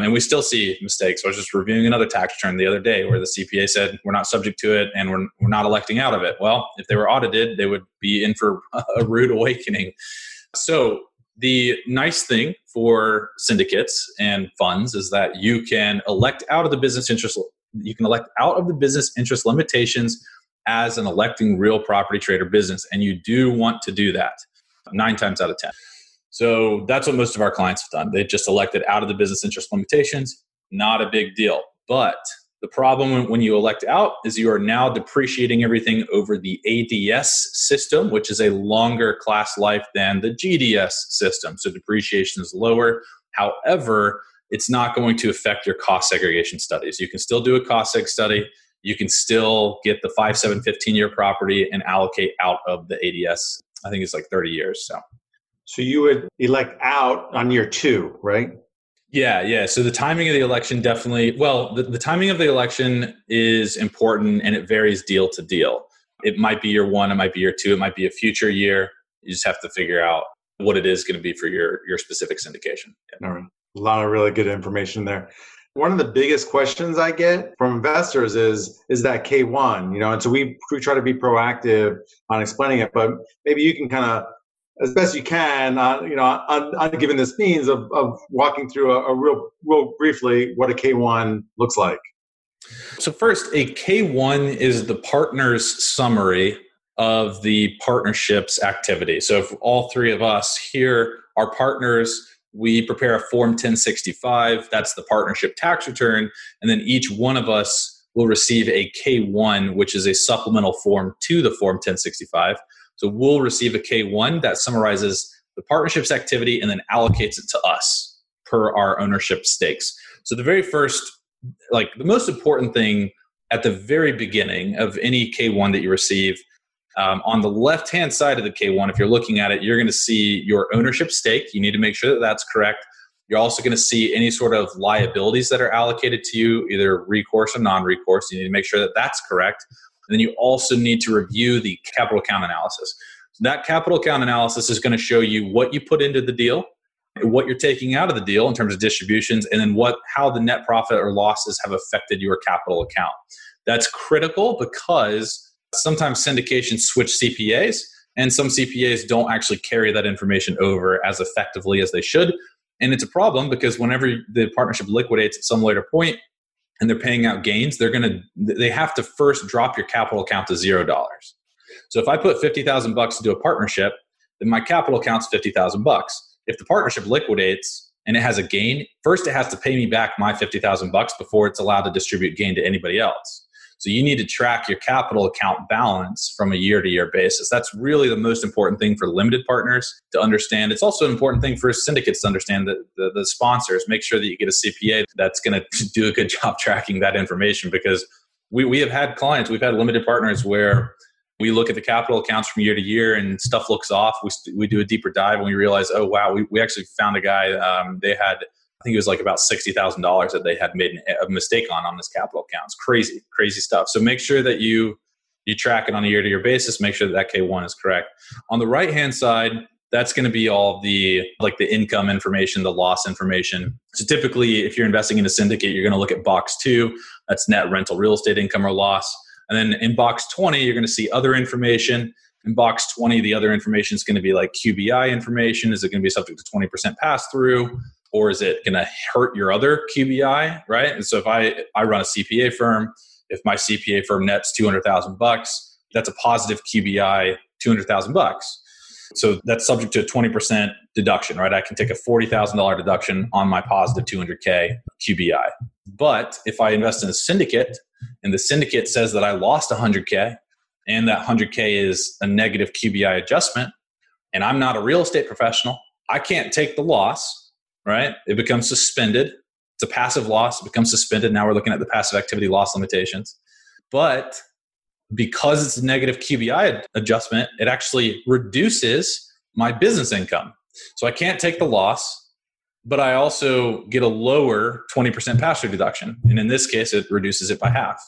And 0.00 0.12
we 0.12 0.20
still 0.20 0.42
see 0.42 0.78
mistakes. 0.80 1.22
I 1.24 1.28
was 1.28 1.36
just 1.36 1.52
reviewing 1.52 1.84
another 1.84 2.06
tax 2.06 2.34
return 2.36 2.56
the 2.56 2.68
other 2.68 2.78
day 2.78 3.04
where 3.04 3.18
the 3.18 3.26
CPA 3.26 3.68
said 3.68 3.98
we're 4.04 4.12
not 4.12 4.28
subject 4.28 4.60
to 4.60 4.80
it 4.80 4.90
and 4.94 5.10
we're, 5.10 5.26
we're 5.40 5.48
not 5.48 5.64
electing 5.64 5.98
out 5.98 6.14
of 6.14 6.22
it. 6.22 6.36
Well, 6.40 6.70
if 6.76 6.86
they 6.86 6.94
were 6.94 7.10
audited, 7.10 7.58
they 7.58 7.66
would 7.66 7.82
be 8.00 8.22
in 8.22 8.34
for 8.34 8.60
a 8.96 9.04
rude 9.04 9.32
awakening. 9.32 9.92
So 10.64 11.00
the 11.36 11.76
nice 11.86 12.24
thing 12.24 12.54
for 12.72 13.30
syndicates 13.38 14.06
and 14.18 14.50
funds 14.58 14.94
is 14.94 15.10
that 15.10 15.36
you 15.36 15.62
can 15.62 16.02
elect 16.08 16.44
out 16.50 16.64
of 16.64 16.70
the 16.70 16.76
business 16.76 17.10
interest 17.10 17.38
you 17.74 17.94
can 17.94 18.06
elect 18.06 18.28
out 18.40 18.56
of 18.56 18.66
the 18.66 18.74
business 18.74 19.12
interest 19.16 19.44
limitations 19.46 20.24
as 20.66 20.98
an 20.98 21.06
electing 21.06 21.58
real 21.58 21.78
property 21.78 22.18
trader 22.18 22.46
business 22.46 22.84
and 22.90 23.04
you 23.04 23.14
do 23.14 23.52
want 23.52 23.82
to 23.82 23.92
do 23.92 24.10
that 24.10 24.32
9 24.92 25.16
times 25.16 25.40
out 25.40 25.50
of 25.50 25.58
10 25.58 25.70
so 26.30 26.84
that's 26.88 27.06
what 27.06 27.14
most 27.14 27.36
of 27.36 27.42
our 27.42 27.50
clients 27.50 27.82
have 27.82 28.02
done. 28.02 28.12
They 28.12 28.24
just 28.24 28.48
elected 28.48 28.82
out 28.88 29.02
of 29.02 29.08
the 29.08 29.14
business 29.14 29.44
interest 29.44 29.70
limitations 29.70 30.42
not 30.70 31.00
a 31.00 31.08
big 31.10 31.34
deal. 31.34 31.62
But 31.86 32.16
the 32.60 32.68
problem 32.68 33.28
when 33.28 33.40
you 33.40 33.56
elect 33.56 33.84
out 33.84 34.14
is 34.24 34.36
you 34.36 34.50
are 34.50 34.58
now 34.58 34.88
depreciating 34.88 35.62
everything 35.62 36.04
over 36.12 36.36
the 36.36 36.60
ADS 36.66 37.50
system, 37.52 38.10
which 38.10 38.30
is 38.30 38.40
a 38.40 38.50
longer 38.50 39.16
class 39.20 39.56
life 39.56 39.86
than 39.94 40.20
the 40.20 40.30
GDS 40.30 40.92
system. 41.08 41.56
So 41.56 41.70
depreciation 41.70 42.42
is 42.42 42.52
lower. 42.54 43.02
However, 43.32 44.22
it's 44.50 44.68
not 44.68 44.94
going 44.96 45.16
to 45.18 45.30
affect 45.30 45.66
your 45.66 45.76
cost 45.76 46.08
segregation 46.08 46.58
studies. 46.58 46.98
You 46.98 47.08
can 47.08 47.20
still 47.20 47.40
do 47.40 47.54
a 47.54 47.64
cost 47.64 47.94
seg 47.94 48.08
study. 48.08 48.48
You 48.82 48.96
can 48.96 49.08
still 49.08 49.78
get 49.84 50.02
the 50.02 50.08
5, 50.16 50.36
7, 50.36 50.62
15 50.62 50.94
year 50.94 51.08
property 51.08 51.68
and 51.70 51.82
allocate 51.84 52.32
out 52.40 52.58
of 52.66 52.88
the 52.88 52.96
ADS. 52.96 53.60
I 53.84 53.90
think 53.90 54.02
it's 54.02 54.14
like 54.14 54.26
30 54.30 54.50
years. 54.50 54.84
So, 54.86 54.98
so 55.64 55.82
you 55.82 56.02
would 56.02 56.28
elect 56.38 56.76
out 56.82 57.32
on 57.34 57.50
year 57.50 57.68
two, 57.68 58.18
right? 58.22 58.52
Yeah, 59.10 59.40
yeah. 59.40 59.66
So 59.66 59.82
the 59.82 59.90
timing 59.90 60.28
of 60.28 60.34
the 60.34 60.40
election 60.40 60.82
definitely, 60.82 61.36
well, 61.36 61.74
the, 61.74 61.82
the 61.82 61.98
timing 61.98 62.30
of 62.30 62.38
the 62.38 62.48
election 62.48 63.14
is 63.28 63.76
important 63.76 64.42
and 64.44 64.54
it 64.54 64.68
varies 64.68 65.02
deal 65.02 65.28
to 65.30 65.42
deal. 65.42 65.86
It 66.24 66.36
might 66.36 66.60
be 66.60 66.68
year 66.68 66.86
one, 66.86 67.10
it 67.10 67.14
might 67.14 67.32
be 67.32 67.40
year 67.40 67.54
two, 67.58 67.72
it 67.72 67.78
might 67.78 67.94
be 67.94 68.06
a 68.06 68.10
future 68.10 68.50
year. 68.50 68.90
You 69.22 69.32
just 69.32 69.46
have 69.46 69.60
to 69.62 69.70
figure 69.70 70.02
out 70.02 70.24
what 70.58 70.76
it 70.76 70.84
is 70.84 71.04
going 71.04 71.16
to 71.16 71.22
be 71.22 71.32
for 71.32 71.46
your 71.46 71.80
your 71.86 71.98
specific 71.98 72.38
syndication. 72.38 72.94
Yeah. 73.20 73.28
All 73.28 73.34
right. 73.34 73.44
A 73.76 73.80
lot 73.80 74.04
of 74.04 74.10
really 74.10 74.30
good 74.30 74.46
information 74.46 75.04
there. 75.04 75.30
One 75.74 75.92
of 75.92 75.98
the 75.98 76.04
biggest 76.04 76.50
questions 76.50 76.98
I 76.98 77.12
get 77.12 77.54
from 77.56 77.76
investors 77.76 78.34
is 78.34 78.82
is 78.88 79.02
that 79.04 79.24
K1, 79.24 79.94
you 79.94 80.00
know, 80.00 80.12
and 80.12 80.22
so 80.22 80.28
we, 80.28 80.58
we 80.70 80.80
try 80.80 80.94
to 80.94 81.02
be 81.02 81.14
proactive 81.14 81.98
on 82.30 82.42
explaining 82.42 82.80
it, 82.80 82.90
but 82.92 83.12
maybe 83.44 83.62
you 83.62 83.74
can 83.74 83.88
kind 83.88 84.04
of 84.04 84.24
as 84.80 84.94
best 84.94 85.14
you 85.14 85.22
can, 85.22 85.78
uh, 85.78 86.00
you 86.02 86.16
know, 86.16 86.22
on, 86.22 86.74
on, 86.76 86.90
given 86.92 87.16
this 87.16 87.38
means 87.38 87.68
of, 87.68 87.90
of 87.92 88.18
walking 88.30 88.68
through 88.68 88.92
a, 88.92 89.12
a 89.12 89.14
real, 89.14 89.50
real 89.64 89.92
briefly 89.98 90.52
what 90.56 90.70
a 90.70 90.74
K1 90.74 91.42
looks 91.58 91.76
like. 91.76 91.98
So 92.98 93.12
first, 93.12 93.46
a 93.54 93.72
K1 93.74 94.56
is 94.56 94.86
the 94.86 94.96
partner's 94.96 95.84
summary 95.84 96.58
of 96.98 97.42
the 97.42 97.76
partnership's 97.84 98.62
activity. 98.62 99.20
So 99.20 99.38
if 99.38 99.54
all 99.60 99.88
three 99.90 100.12
of 100.12 100.22
us 100.22 100.56
here 100.56 101.20
are 101.36 101.54
partners, 101.54 102.26
we 102.52 102.82
prepare 102.82 103.14
a 103.14 103.20
Form 103.20 103.50
1065. 103.50 104.68
That's 104.70 104.94
the 104.94 105.04
partnership 105.04 105.54
tax 105.56 105.86
return. 105.86 106.30
And 106.60 106.70
then 106.70 106.80
each 106.80 107.10
one 107.10 107.36
of 107.36 107.48
us 107.48 108.06
will 108.14 108.26
receive 108.26 108.68
a 108.68 108.90
K1, 109.04 109.76
which 109.76 109.94
is 109.94 110.06
a 110.06 110.14
supplemental 110.14 110.72
form 110.72 111.14
to 111.20 111.40
the 111.40 111.52
Form 111.52 111.76
1065. 111.76 112.56
So 112.98 113.08
we'll 113.08 113.40
receive 113.40 113.74
a 113.74 113.78
K1 113.78 114.42
that 114.42 114.58
summarizes 114.58 115.32
the 115.56 115.62
partnership's 115.62 116.10
activity 116.10 116.60
and 116.60 116.70
then 116.70 116.82
allocates 116.92 117.38
it 117.38 117.48
to 117.50 117.60
us 117.60 118.20
per 118.44 118.74
our 118.76 119.00
ownership 119.00 119.46
stakes. 119.46 119.96
So 120.24 120.34
the 120.34 120.42
very 120.42 120.62
first, 120.62 121.02
like 121.70 121.90
the 121.96 122.04
most 122.04 122.28
important 122.28 122.74
thing 122.74 123.10
at 123.50 123.62
the 123.62 123.70
very 123.70 124.12
beginning 124.12 124.76
of 124.76 124.98
any 124.98 125.30
K1 125.30 125.72
that 125.72 125.80
you 125.80 125.90
receive, 125.90 126.42
um, 126.96 127.22
on 127.24 127.40
the 127.40 127.50
left 127.50 127.88
hand 127.90 128.12
side 128.12 128.38
of 128.38 128.44
the 128.44 128.50
K1, 128.50 128.90
if 128.90 128.98
you're 128.98 129.08
looking 129.08 129.38
at 129.38 129.52
it, 129.52 129.62
you're 129.62 129.76
going 129.76 129.86
to 129.86 129.92
see 129.92 130.42
your 130.44 130.66
ownership 130.74 131.12
stake. 131.12 131.54
You 131.54 131.60
need 131.60 131.70
to 131.70 131.78
make 131.78 131.94
sure 131.94 132.12
that 132.12 132.20
that's 132.20 132.44
correct. 132.52 132.84
You're 133.28 133.38
also 133.38 133.62
going 133.62 133.72
to 133.72 133.76
see 133.76 134.14
any 134.14 134.32
sort 134.32 134.54
of 134.54 134.68
liabilities 134.76 135.50
that 135.50 135.60
are 135.60 135.70
allocated 135.70 136.24
to 136.24 136.38
you, 136.38 136.66
either 136.68 137.04
recourse 137.04 137.54
or 137.54 137.60
non 137.60 137.84
recourse. 137.84 138.26
You 138.32 138.38
need 138.38 138.46
to 138.46 138.50
make 138.50 138.64
sure 138.64 138.80
that 138.80 138.92
that's 138.96 139.20
correct. 139.28 139.64
And 140.08 140.14
then 140.14 140.20
you 140.20 140.34
also 140.38 140.76
need 140.76 141.00
to 141.02 141.14
review 141.14 141.60
the 141.60 141.78
capital 141.94 142.18
account 142.18 142.44
analysis. 142.44 142.94
So 143.32 143.42
that 143.42 143.64
capital 143.64 143.98
account 143.98 144.22
analysis 144.22 144.70
is 144.70 144.80
going 144.80 144.92
to 144.92 144.98
show 144.98 145.20
you 145.20 145.46
what 145.46 145.72
you 145.74 145.80
put 145.80 146.02
into 146.02 146.20
the 146.20 146.32
deal, 146.32 146.64
what 147.22 147.46
you're 147.46 147.56
taking 147.58 147.94
out 147.94 148.08
of 148.08 148.14
the 148.14 148.24
deal 148.24 148.48
in 148.48 148.54
terms 148.54 148.74
of 148.74 148.80
distributions, 148.80 149.46
and 149.46 149.60
then 149.60 149.74
what 149.74 149.96
how 150.14 150.30
the 150.30 150.40
net 150.40 150.66
profit 150.66 150.98
or 150.98 151.12
losses 151.12 151.60
have 151.64 151.72
affected 151.72 152.20
your 152.20 152.38
capital 152.38 152.82
account. 152.82 153.12
That's 153.66 153.88
critical 153.90 154.56
because 154.58 155.44
sometimes 155.74 156.24
syndications 156.24 156.80
switch 156.80 157.18
CPAs, 157.22 157.80
and 158.16 158.32
some 158.32 158.48
CPAs 158.48 159.06
don't 159.06 159.30
actually 159.30 159.58
carry 159.58 159.92
that 159.92 160.06
information 160.06 160.56
over 160.60 161.04
as 161.04 161.20
effectively 161.20 161.80
as 161.80 161.92
they 161.92 162.00
should. 162.00 162.34
And 162.80 162.92
it's 162.92 163.02
a 163.02 163.08
problem 163.08 163.50
because 163.50 163.78
whenever 163.78 164.08
the 164.32 164.50
partnership 164.56 164.86
liquidates 164.88 165.36
at 165.38 165.44
some 165.44 165.62
later 165.62 165.86
point, 165.90 166.16
and 166.80 166.88
they're 166.88 166.98
paying 166.98 167.26
out 167.26 167.42
gains, 167.42 167.78
they're 167.78 167.90
to 168.02 168.20
they 168.36 168.70
have 168.70 168.94
to 168.94 169.02
first 169.02 169.46
drop 169.46 169.76
your 169.76 169.86
capital 169.86 170.22
account 170.22 170.46
to 170.48 170.56
zero 170.56 170.84
dollars. 170.84 171.34
So 171.88 172.00
if 172.00 172.08
I 172.08 172.16
put 172.16 172.40
fifty 172.40 172.62
thousand 172.62 172.94
bucks 172.94 173.18
into 173.18 173.30
a 173.30 173.40
partnership, 173.40 173.92
then 174.40 174.48
my 174.48 174.60
capital 174.60 175.00
account's 175.00 175.26
fifty 175.28 175.50
thousand 175.50 175.82
bucks. 175.82 176.36
If 176.46 176.58
the 176.58 176.64
partnership 176.64 177.06
liquidates 177.06 177.92
and 178.06 178.16
it 178.16 178.22
has 178.22 178.38
a 178.38 178.42
gain, 178.42 178.86
first 179.02 179.26
it 179.26 179.32
has 179.34 179.48
to 179.48 179.56
pay 179.56 179.76
me 179.76 179.86
back 179.86 180.12
my 180.18 180.34
fifty 180.34 180.60
thousand 180.60 180.92
bucks 180.92 181.14
before 181.18 181.46
it's 181.46 181.60
allowed 181.60 181.82
to 181.82 181.90
distribute 181.90 182.36
gain 182.36 182.54
to 182.54 182.64
anybody 182.64 182.98
else. 182.98 183.46
So 183.78 183.90
you 183.90 184.02
need 184.02 184.16
to 184.16 184.24
track 184.24 184.68
your 184.68 184.78
capital 184.78 185.24
account 185.24 185.68
balance 185.68 186.34
from 186.36 186.52
a 186.52 186.56
year 186.56 186.82
to 186.82 186.88
year 186.88 187.10
basis. 187.12 187.48
That's 187.48 187.72
really 187.74 188.08
the 188.08 188.16
most 188.16 188.44
important 188.44 188.80
thing 188.80 188.96
for 188.96 189.06
limited 189.06 189.46
partners 189.46 190.00
to 190.12 190.20
understand. 190.20 190.72
It's 190.72 190.82
also 190.82 191.04
an 191.04 191.12
important 191.12 191.42
thing 191.42 191.56
for 191.56 191.72
syndicates 191.72 192.22
to 192.22 192.26
understand 192.26 192.66
that 192.66 192.84
the, 192.96 193.10
the 193.14 193.24
sponsors 193.24 193.84
make 193.88 194.02
sure 194.02 194.18
that 194.18 194.26
you 194.26 194.36
get 194.36 194.48
a 194.48 194.52
CPA 194.52 195.04
that's 195.16 195.40
going 195.40 195.60
to 195.72 195.88
do 195.90 196.08
a 196.08 196.12
good 196.12 196.28
job 196.28 196.58
tracking 196.58 196.98
that 197.00 197.16
information 197.16 197.70
because 197.70 198.04
we, 198.50 198.64
we 198.64 198.80
have 198.80 198.90
had 198.90 199.16
clients, 199.16 199.48
we've 199.48 199.62
had 199.62 199.74
limited 199.74 200.04
partners 200.04 200.44
where 200.44 200.94
we 201.38 201.52
look 201.52 201.68
at 201.68 201.76
the 201.76 201.80
capital 201.80 202.18
accounts 202.18 202.48
from 202.48 202.62
year 202.62 202.74
to 202.74 202.80
year 202.80 203.14
and 203.14 203.40
stuff 203.40 203.70
looks 203.70 203.92
off. 203.92 204.16
We, 204.24 204.30
we 204.56 204.66
do 204.66 204.80
a 204.80 204.84
deeper 204.84 205.10
dive 205.10 205.36
and 205.36 205.44
we 205.44 205.54
realize, 205.54 205.88
oh, 205.94 206.04
wow, 206.04 206.32
we, 206.32 206.46
we 206.50 206.60
actually 206.60 206.86
found 206.98 207.16
a 207.16 207.20
guy, 207.20 207.52
um, 207.52 208.00
they 208.02 208.16
had 208.16 208.38
think 208.88 208.94
it 208.94 208.98
was 208.98 209.06
like 209.06 209.20
about 209.20 209.38
sixty 209.38 209.72
thousand 209.72 210.02
dollars 210.02 210.32
that 210.32 210.44
they 210.44 210.56
had 210.56 210.74
made 210.74 211.00
a 211.22 211.28
mistake 211.28 211.66
on 211.70 211.84
on 211.84 211.96
this 211.96 212.08
capital 212.08 212.46
account. 212.48 212.64
It's 212.66 212.74
crazy, 212.74 213.22
crazy 213.30 213.60
stuff. 213.60 213.88
So 213.88 214.00
make 214.00 214.18
sure 214.18 214.42
that 214.42 214.60
you 214.60 214.98
you 215.44 215.54
track 215.54 215.88
it 215.88 215.94
on 215.94 216.04
a 216.04 216.08
year 216.08 216.22
to 216.22 216.28
year 216.28 216.42
basis. 216.42 216.80
Make 216.80 216.94
sure 216.94 217.06
that 217.06 217.14
that 217.14 217.30
K 217.30 217.42
one 217.42 217.64
is 217.64 217.74
correct. 217.74 218.08
On 218.50 218.58
the 218.58 218.66
right 218.66 218.92
hand 218.92 219.14
side, 219.14 219.52
that's 219.90 220.12
going 220.12 220.24
to 220.24 220.30
be 220.30 220.48
all 220.48 220.80
the 220.80 221.22
like 221.40 221.58
the 221.58 221.72
income 221.72 222.10
information, 222.10 222.62
the 222.62 222.72
loss 222.72 223.06
information. 223.06 223.78
So 223.94 224.04
typically, 224.04 224.66
if 224.66 224.76
you're 224.76 224.86
investing 224.86 225.18
in 225.18 225.26
a 225.26 225.30
syndicate, 225.30 225.70
you're 225.70 225.84
going 225.84 225.92
to 225.92 225.98
look 225.98 226.12
at 226.12 226.24
box 226.24 226.56
two. 226.56 226.98
That's 227.28 227.48
net 227.48 227.70
rental 227.70 227.96
real 227.96 228.14
estate 228.14 228.38
income 228.38 228.66
or 228.66 228.72
loss. 228.72 229.14
And 229.48 229.56
then 229.56 229.80
in 229.80 229.94
box 229.94 230.28
20, 230.34 230.62
you're 230.62 230.74
going 230.74 230.84
to 230.84 230.90
see 230.90 231.10
other 231.10 231.34
information. 231.34 232.14
In 232.44 232.54
box 232.54 232.94
20, 232.94 233.20
the 233.20 233.34
other 233.34 233.52
information 233.52 233.94
is 233.94 234.04
going 234.04 234.14
to 234.14 234.20
be 234.20 234.32
like 234.32 234.52
QBI 234.52 235.10
information. 235.10 235.72
Is 235.72 235.82
it 235.84 235.90
going 235.90 236.00
to 236.00 236.04
be 236.04 236.10
subject 236.10 236.42
to 236.44 236.50
20% 236.50 236.96
pass 236.98 237.26
through? 237.28 237.80
Or 238.12 238.30
is 238.30 238.40
it 238.42 238.64
going 238.64 238.74
to 238.74 238.88
hurt 239.12 239.36
your 239.36 239.52
other 239.52 239.82
QBI, 239.96 240.62
right? 240.68 240.92
And 240.92 241.04
so 241.04 241.18
if 241.18 241.26
I 241.26 241.54
I 241.74 241.84
run 241.84 242.00
a 242.00 242.04
CPA 242.04 242.54
firm, 242.54 242.92
if 243.30 243.40
my 243.44 243.54
CPA 243.54 244.06
firm 244.06 244.26
nets 244.26 244.52
200,000 244.56 245.18
bucks, 245.18 245.78
that's 245.92 246.08
a 246.08 246.14
positive 246.14 246.62
QBI 246.64 247.36
200,000 247.60 248.12
bucks. 248.12 248.60
So 249.14 249.40
that's 249.44 249.66
subject 249.66 249.92
to 249.94 250.00
a 250.00 250.04
20% 250.04 250.72
deduction, 250.94 251.38
right? 251.38 251.52
I 251.52 251.60
can 251.60 251.76
take 251.76 251.90
a 251.90 251.94
$40,000 251.94 252.76
deduction 252.76 253.28
on 253.32 253.48
my 253.48 253.60
positive 253.60 254.04
200K 254.04 254.76
QBI. 255.00 255.50
But 255.86 256.38
if 256.44 256.60
I 256.60 256.70
invest 256.70 257.02
in 257.02 257.08
a 257.08 257.14
syndicate 257.14 257.78
and 258.22 258.34
the 258.34 258.38
syndicate 258.38 258.86
says 258.88 259.12
that 259.12 259.24
I 259.24 259.32
lost 259.32 259.70
100K 259.70 260.36
and 260.86 261.08
that 261.08 261.26
100K 261.26 261.82
is 261.82 262.16
a 262.20 262.26
negative 262.26 262.72
QBI 262.72 263.22
adjustment, 263.22 263.70
and 264.32 264.44
I'm 264.44 264.58
not 264.58 264.76
a 264.76 264.80
real 264.80 265.00
estate 265.00 265.26
professional, 265.26 265.78
I 266.10 266.18
can't 266.18 266.52
take 266.52 266.76
the 266.76 266.82
loss 266.82 267.47
right? 267.88 268.14
It 268.26 268.36
becomes 268.36 268.68
suspended. 268.68 269.32
It's 269.76 269.82
a 269.82 269.86
passive 269.86 270.26
loss. 270.26 270.60
It 270.60 270.64
becomes 270.64 270.90
suspended. 270.90 271.32
Now 271.32 271.46
we're 271.46 271.54
looking 271.54 271.72
at 271.72 271.78
the 271.78 271.86
passive 271.86 272.18
activity 272.18 272.48
loss 272.48 272.74
limitations. 272.74 273.36
But 273.90 274.40
because 275.14 275.66
it's 275.66 275.78
a 275.78 275.84
negative 275.84 276.18
QBI 276.18 276.84
adjustment, 276.94 277.48
it 277.58 277.66
actually 277.66 278.22
reduces 278.26 279.24
my 279.56 279.72
business 279.72 280.12
income. 280.12 280.52
So 280.96 281.06
I 281.06 281.10
can't 281.10 281.40
take 281.40 281.58
the 281.58 281.64
loss, 281.64 282.30
but 282.84 283.00
I 283.00 283.14
also 283.14 283.86
get 283.86 284.02
a 284.02 284.08
lower 284.08 284.84
20% 284.94 285.40
pass 285.40 285.60
through 285.60 285.70
deduction. 285.70 286.18
And 286.24 286.38
in 286.38 286.48
this 286.48 286.66
case, 286.66 286.92
it 286.92 287.10
reduces 287.10 287.50
it 287.50 287.58
by 287.58 287.70
half. 287.70 288.00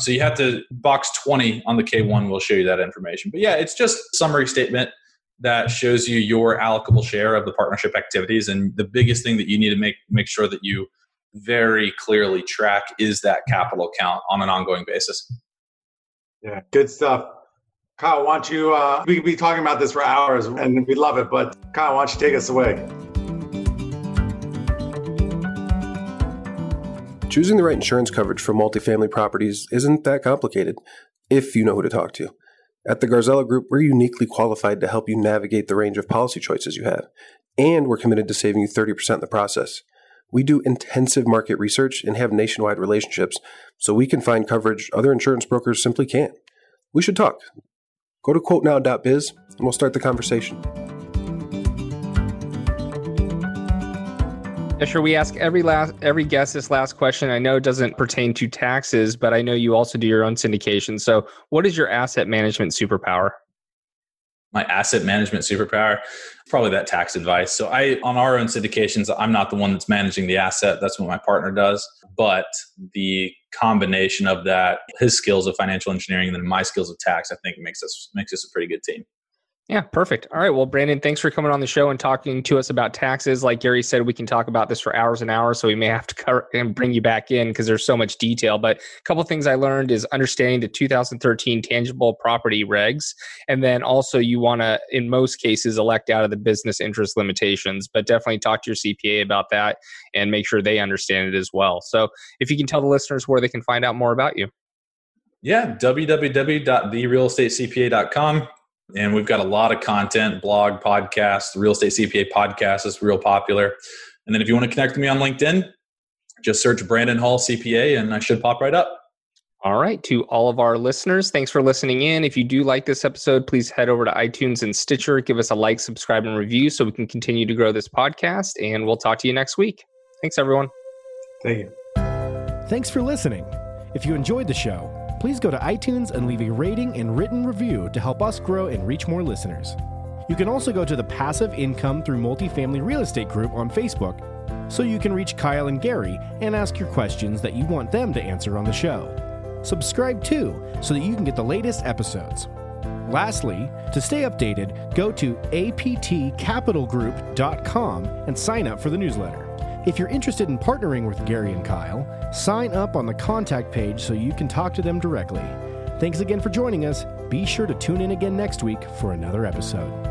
So 0.00 0.10
you 0.10 0.20
have 0.22 0.36
to 0.38 0.62
box 0.70 1.10
20 1.22 1.62
on 1.66 1.76
the 1.76 1.84
K1 1.84 2.28
will 2.28 2.40
show 2.40 2.54
you 2.54 2.64
that 2.64 2.80
information. 2.80 3.30
But 3.30 3.40
yeah, 3.40 3.54
it's 3.54 3.74
just 3.74 4.16
summary 4.16 4.46
statement 4.46 4.90
that 5.40 5.70
shows 5.70 6.08
you 6.08 6.18
your 6.18 6.58
allocable 6.58 7.02
share 7.02 7.34
of 7.34 7.46
the 7.46 7.52
partnership 7.52 7.96
activities. 7.96 8.48
And 8.48 8.76
the 8.76 8.84
biggest 8.84 9.24
thing 9.24 9.36
that 9.38 9.48
you 9.48 9.58
need 9.58 9.70
to 9.70 9.76
make 9.76 9.96
make 10.08 10.28
sure 10.28 10.46
that 10.48 10.60
you 10.62 10.86
very 11.34 11.92
clearly 11.98 12.42
track 12.42 12.82
is 12.98 13.20
that 13.22 13.42
capital 13.48 13.88
account 13.88 14.22
on 14.28 14.42
an 14.42 14.48
ongoing 14.48 14.84
basis. 14.86 15.30
Yeah, 16.42 16.60
good 16.70 16.90
stuff. 16.90 17.28
Kyle, 17.98 18.24
why 18.24 18.36
don't 18.36 18.50
you? 18.50 18.74
Uh, 18.74 19.04
we 19.06 19.16
could 19.16 19.24
be 19.24 19.36
talking 19.36 19.60
about 19.60 19.78
this 19.78 19.92
for 19.92 20.02
hours, 20.02 20.46
and 20.46 20.86
we 20.86 20.94
love 20.94 21.18
it. 21.18 21.30
But 21.30 21.56
Kyle, 21.74 21.96
why 21.96 22.06
don't 22.06 22.14
you 22.14 22.20
take 22.20 22.34
us 22.34 22.48
away? 22.48 22.76
Choosing 27.28 27.58
the 27.58 27.62
right 27.62 27.74
insurance 27.74 28.10
coverage 28.10 28.40
for 28.40 28.54
multifamily 28.54 29.10
properties 29.10 29.66
isn't 29.70 30.04
that 30.04 30.22
complicated 30.22 30.76
if 31.28 31.54
you 31.54 31.64
know 31.64 31.76
who 31.76 31.82
to 31.82 31.88
talk 31.88 32.12
to. 32.14 32.30
At 32.88 33.00
the 33.00 33.06
Garzella 33.06 33.46
Group, 33.46 33.66
we're 33.70 33.82
uniquely 33.82 34.26
qualified 34.26 34.80
to 34.80 34.88
help 34.88 35.08
you 35.08 35.16
navigate 35.16 35.68
the 35.68 35.76
range 35.76 35.98
of 35.98 36.08
policy 36.08 36.40
choices 36.40 36.76
you 36.76 36.84
have, 36.84 37.08
and 37.58 37.86
we're 37.86 37.98
committed 37.98 38.26
to 38.28 38.34
saving 38.34 38.62
you 38.62 38.68
30% 38.68 39.14
in 39.14 39.20
the 39.20 39.26
process. 39.26 39.82
We 40.32 40.42
do 40.42 40.62
intensive 40.64 41.26
market 41.26 41.58
research 41.58 42.04
and 42.04 42.16
have 42.16 42.32
nationwide 42.32 42.78
relationships, 42.78 43.38
so 43.76 43.92
we 43.92 44.06
can 44.06 44.20
find 44.20 44.48
coverage 44.48 44.88
other 44.94 45.12
insurance 45.12 45.44
brokers 45.44 45.82
simply 45.82 46.06
can't. 46.06 46.32
We 46.92 47.02
should 47.02 47.16
talk. 47.16 47.40
Go 48.24 48.32
to 48.32 48.40
quotenow.biz 48.40 49.32
and 49.32 49.60
we'll 49.60 49.72
start 49.72 49.92
the 49.92 50.00
conversation. 50.00 50.99
Sure. 54.86 55.02
We 55.02 55.14
ask 55.14 55.36
every 55.36 55.62
last 55.62 55.94
every 56.00 56.24
guest 56.24 56.54
this 56.54 56.70
last 56.70 56.96
question. 56.96 57.28
I 57.28 57.38
know 57.38 57.56
it 57.56 57.62
doesn't 57.62 57.98
pertain 57.98 58.32
to 58.34 58.48
taxes, 58.48 59.16
but 59.16 59.34
I 59.34 59.42
know 59.42 59.52
you 59.52 59.74
also 59.74 59.98
do 59.98 60.06
your 60.06 60.24
own 60.24 60.36
syndication. 60.36 60.98
So, 60.98 61.26
what 61.50 61.66
is 61.66 61.76
your 61.76 61.90
asset 61.90 62.28
management 62.28 62.72
superpower? 62.72 63.32
My 64.52 64.64
asset 64.64 65.04
management 65.04 65.44
superpower, 65.44 65.98
probably 66.48 66.70
that 66.70 66.86
tax 66.86 67.14
advice. 67.14 67.52
So, 67.52 67.68
I 67.68 68.00
on 68.02 68.16
our 68.16 68.38
own 68.38 68.46
syndications, 68.46 69.14
I'm 69.18 69.32
not 69.32 69.50
the 69.50 69.56
one 69.56 69.72
that's 69.72 69.88
managing 69.88 70.26
the 70.26 70.38
asset. 70.38 70.78
That's 70.80 70.98
what 70.98 71.08
my 71.08 71.18
partner 71.18 71.50
does. 71.52 71.86
But 72.16 72.46
the 72.94 73.32
combination 73.52 74.26
of 74.26 74.44
that, 74.44 74.80
his 74.98 75.16
skills 75.16 75.46
of 75.46 75.56
financial 75.56 75.92
engineering, 75.92 76.28
and 76.28 76.36
then 76.36 76.46
my 76.46 76.62
skills 76.62 76.90
of 76.90 76.98
tax, 76.98 77.30
I 77.30 77.36
think 77.44 77.56
makes 77.58 77.82
us 77.82 78.10
makes 78.14 78.32
us 78.32 78.44
a 78.44 78.52
pretty 78.52 78.66
good 78.66 78.82
team. 78.82 79.04
Yeah, 79.70 79.82
perfect. 79.82 80.26
All 80.34 80.40
right. 80.40 80.50
Well, 80.50 80.66
Brandon, 80.66 80.98
thanks 80.98 81.20
for 81.20 81.30
coming 81.30 81.52
on 81.52 81.60
the 81.60 81.66
show 81.68 81.90
and 81.90 82.00
talking 82.00 82.42
to 82.42 82.58
us 82.58 82.70
about 82.70 82.92
taxes. 82.92 83.44
Like 83.44 83.60
Gary 83.60 83.84
said, 83.84 84.04
we 84.04 84.12
can 84.12 84.26
talk 84.26 84.48
about 84.48 84.68
this 84.68 84.80
for 84.80 84.96
hours 84.96 85.22
and 85.22 85.30
hours, 85.30 85.60
so 85.60 85.68
we 85.68 85.76
may 85.76 85.86
have 85.86 86.08
to 86.08 86.14
cover 86.16 86.48
and 86.52 86.74
bring 86.74 86.92
you 86.92 87.00
back 87.00 87.30
in 87.30 87.46
because 87.46 87.68
there's 87.68 87.86
so 87.86 87.96
much 87.96 88.18
detail. 88.18 88.58
But 88.58 88.78
a 88.78 89.02
couple 89.04 89.22
things 89.22 89.46
I 89.46 89.54
learned 89.54 89.92
is 89.92 90.04
understanding 90.06 90.58
the 90.58 90.66
2013 90.66 91.62
tangible 91.62 92.14
property 92.14 92.64
regs, 92.64 93.14
and 93.46 93.62
then 93.62 93.84
also 93.84 94.18
you 94.18 94.40
want 94.40 94.60
to, 94.60 94.80
in 94.90 95.08
most 95.08 95.36
cases, 95.36 95.78
elect 95.78 96.10
out 96.10 96.24
of 96.24 96.30
the 96.30 96.36
business 96.36 96.80
interest 96.80 97.16
limitations. 97.16 97.86
But 97.86 98.08
definitely 98.08 98.40
talk 98.40 98.64
to 98.64 98.70
your 98.70 98.74
CPA 98.74 99.22
about 99.22 99.50
that 99.52 99.76
and 100.16 100.32
make 100.32 100.48
sure 100.48 100.60
they 100.60 100.80
understand 100.80 101.32
it 101.32 101.38
as 101.38 101.50
well. 101.52 101.80
So, 101.80 102.08
if 102.40 102.50
you 102.50 102.56
can 102.56 102.66
tell 102.66 102.80
the 102.80 102.88
listeners 102.88 103.28
where 103.28 103.40
they 103.40 103.48
can 103.48 103.62
find 103.62 103.84
out 103.84 103.94
more 103.94 104.10
about 104.10 104.36
you. 104.36 104.48
Yeah, 105.42 105.76
www.therealestatecpa.com 105.76 108.48
and 108.96 109.14
we've 109.14 109.26
got 109.26 109.40
a 109.40 109.44
lot 109.44 109.72
of 109.72 109.80
content, 109.80 110.42
blog, 110.42 110.80
podcast, 110.80 111.54
the 111.54 111.60
Real 111.60 111.72
Estate 111.72 111.92
CPA 111.92 112.30
podcast 112.30 112.86
is 112.86 113.02
real 113.02 113.18
popular. 113.18 113.74
And 114.26 114.34
then 114.34 114.42
if 114.42 114.48
you 114.48 114.54
want 114.54 114.64
to 114.64 114.70
connect 114.70 114.92
with 114.92 115.00
me 115.00 115.08
on 115.08 115.18
LinkedIn, 115.18 115.70
just 116.42 116.62
search 116.62 116.86
Brandon 116.86 117.18
Hall 117.18 117.38
CPA 117.38 117.98
and 117.98 118.14
I 118.14 118.18
should 118.18 118.40
pop 118.40 118.60
right 118.60 118.74
up. 118.74 118.96
All 119.62 119.78
right. 119.78 120.02
To 120.04 120.22
all 120.24 120.48
of 120.48 120.58
our 120.58 120.78
listeners, 120.78 121.30
thanks 121.30 121.50
for 121.50 121.62
listening 121.62 122.00
in. 122.00 122.24
If 122.24 122.34
you 122.34 122.44
do 122.44 122.62
like 122.64 122.86
this 122.86 123.04
episode, 123.04 123.46
please 123.46 123.70
head 123.70 123.90
over 123.90 124.06
to 124.06 124.10
iTunes 124.12 124.62
and 124.62 124.74
Stitcher. 124.74 125.20
Give 125.20 125.38
us 125.38 125.50
a 125.50 125.54
like, 125.54 125.80
subscribe, 125.80 126.24
and 126.24 126.34
review 126.34 126.70
so 126.70 126.86
we 126.86 126.92
can 126.92 127.06
continue 127.06 127.44
to 127.44 127.54
grow 127.54 127.70
this 127.70 127.86
podcast. 127.86 128.54
And 128.62 128.86
we'll 128.86 128.96
talk 128.96 129.18
to 129.18 129.28
you 129.28 129.34
next 129.34 129.58
week. 129.58 129.84
Thanks, 130.22 130.38
everyone. 130.38 130.68
Thank 131.42 131.58
you. 131.58 131.72
Thanks 132.68 132.88
for 132.88 133.02
listening. 133.02 133.44
If 133.94 134.06
you 134.06 134.14
enjoyed 134.14 134.46
the 134.46 134.54
show, 134.54 134.99
please 135.20 135.38
go 135.38 135.50
to 135.50 135.58
iTunes 135.58 136.10
and 136.10 136.26
leave 136.26 136.40
a 136.40 136.50
rating 136.50 136.96
and 136.96 137.16
written 137.16 137.46
review 137.46 137.90
to 137.92 138.00
help 138.00 138.22
us 138.22 138.40
grow 138.40 138.68
and 138.68 138.86
reach 138.86 139.06
more 139.06 139.22
listeners. 139.22 139.76
You 140.28 140.34
can 140.34 140.48
also 140.48 140.72
go 140.72 140.84
to 140.84 140.96
the 140.96 141.04
Passive 141.04 141.52
Income 141.54 142.04
Through 142.04 142.20
Multifamily 142.20 142.84
Real 142.84 143.02
Estate 143.02 143.28
group 143.28 143.52
on 143.52 143.68
Facebook 143.68 144.18
so 144.72 144.82
you 144.82 144.98
can 144.98 145.12
reach 145.12 145.36
Kyle 145.36 145.68
and 145.68 145.80
Gary 145.80 146.18
and 146.40 146.56
ask 146.56 146.78
your 146.78 146.88
questions 146.88 147.42
that 147.42 147.52
you 147.52 147.66
want 147.66 147.92
them 147.92 148.14
to 148.14 148.22
answer 148.22 148.56
on 148.56 148.64
the 148.64 148.72
show. 148.72 149.14
Subscribe 149.62 150.24
too 150.24 150.64
so 150.80 150.94
that 150.94 151.00
you 151.00 151.14
can 151.14 151.24
get 151.24 151.36
the 151.36 151.44
latest 151.44 151.84
episodes. 151.84 152.48
Lastly, 153.10 153.68
to 153.92 154.00
stay 154.00 154.22
updated, 154.22 154.94
go 154.94 155.12
to 155.12 155.34
aptcapitalgroup.com 155.34 158.04
and 158.04 158.38
sign 158.38 158.68
up 158.68 158.80
for 158.80 158.88
the 158.88 158.98
newsletter. 158.98 159.49
If 159.86 159.98
you're 159.98 160.08
interested 160.08 160.50
in 160.50 160.58
partnering 160.58 161.08
with 161.08 161.24
Gary 161.24 161.52
and 161.52 161.64
Kyle, 161.64 162.06
sign 162.32 162.74
up 162.74 162.96
on 162.96 163.06
the 163.06 163.14
contact 163.14 163.72
page 163.72 164.02
so 164.02 164.12
you 164.12 164.32
can 164.34 164.46
talk 164.46 164.74
to 164.74 164.82
them 164.82 165.00
directly. 165.00 165.42
Thanks 165.98 166.20
again 166.20 166.40
for 166.40 166.50
joining 166.50 166.84
us. 166.84 167.06
Be 167.30 167.46
sure 167.46 167.66
to 167.66 167.74
tune 167.74 168.02
in 168.02 168.10
again 168.10 168.36
next 168.36 168.62
week 168.62 168.84
for 169.00 169.12
another 169.12 169.46
episode. 169.46 170.09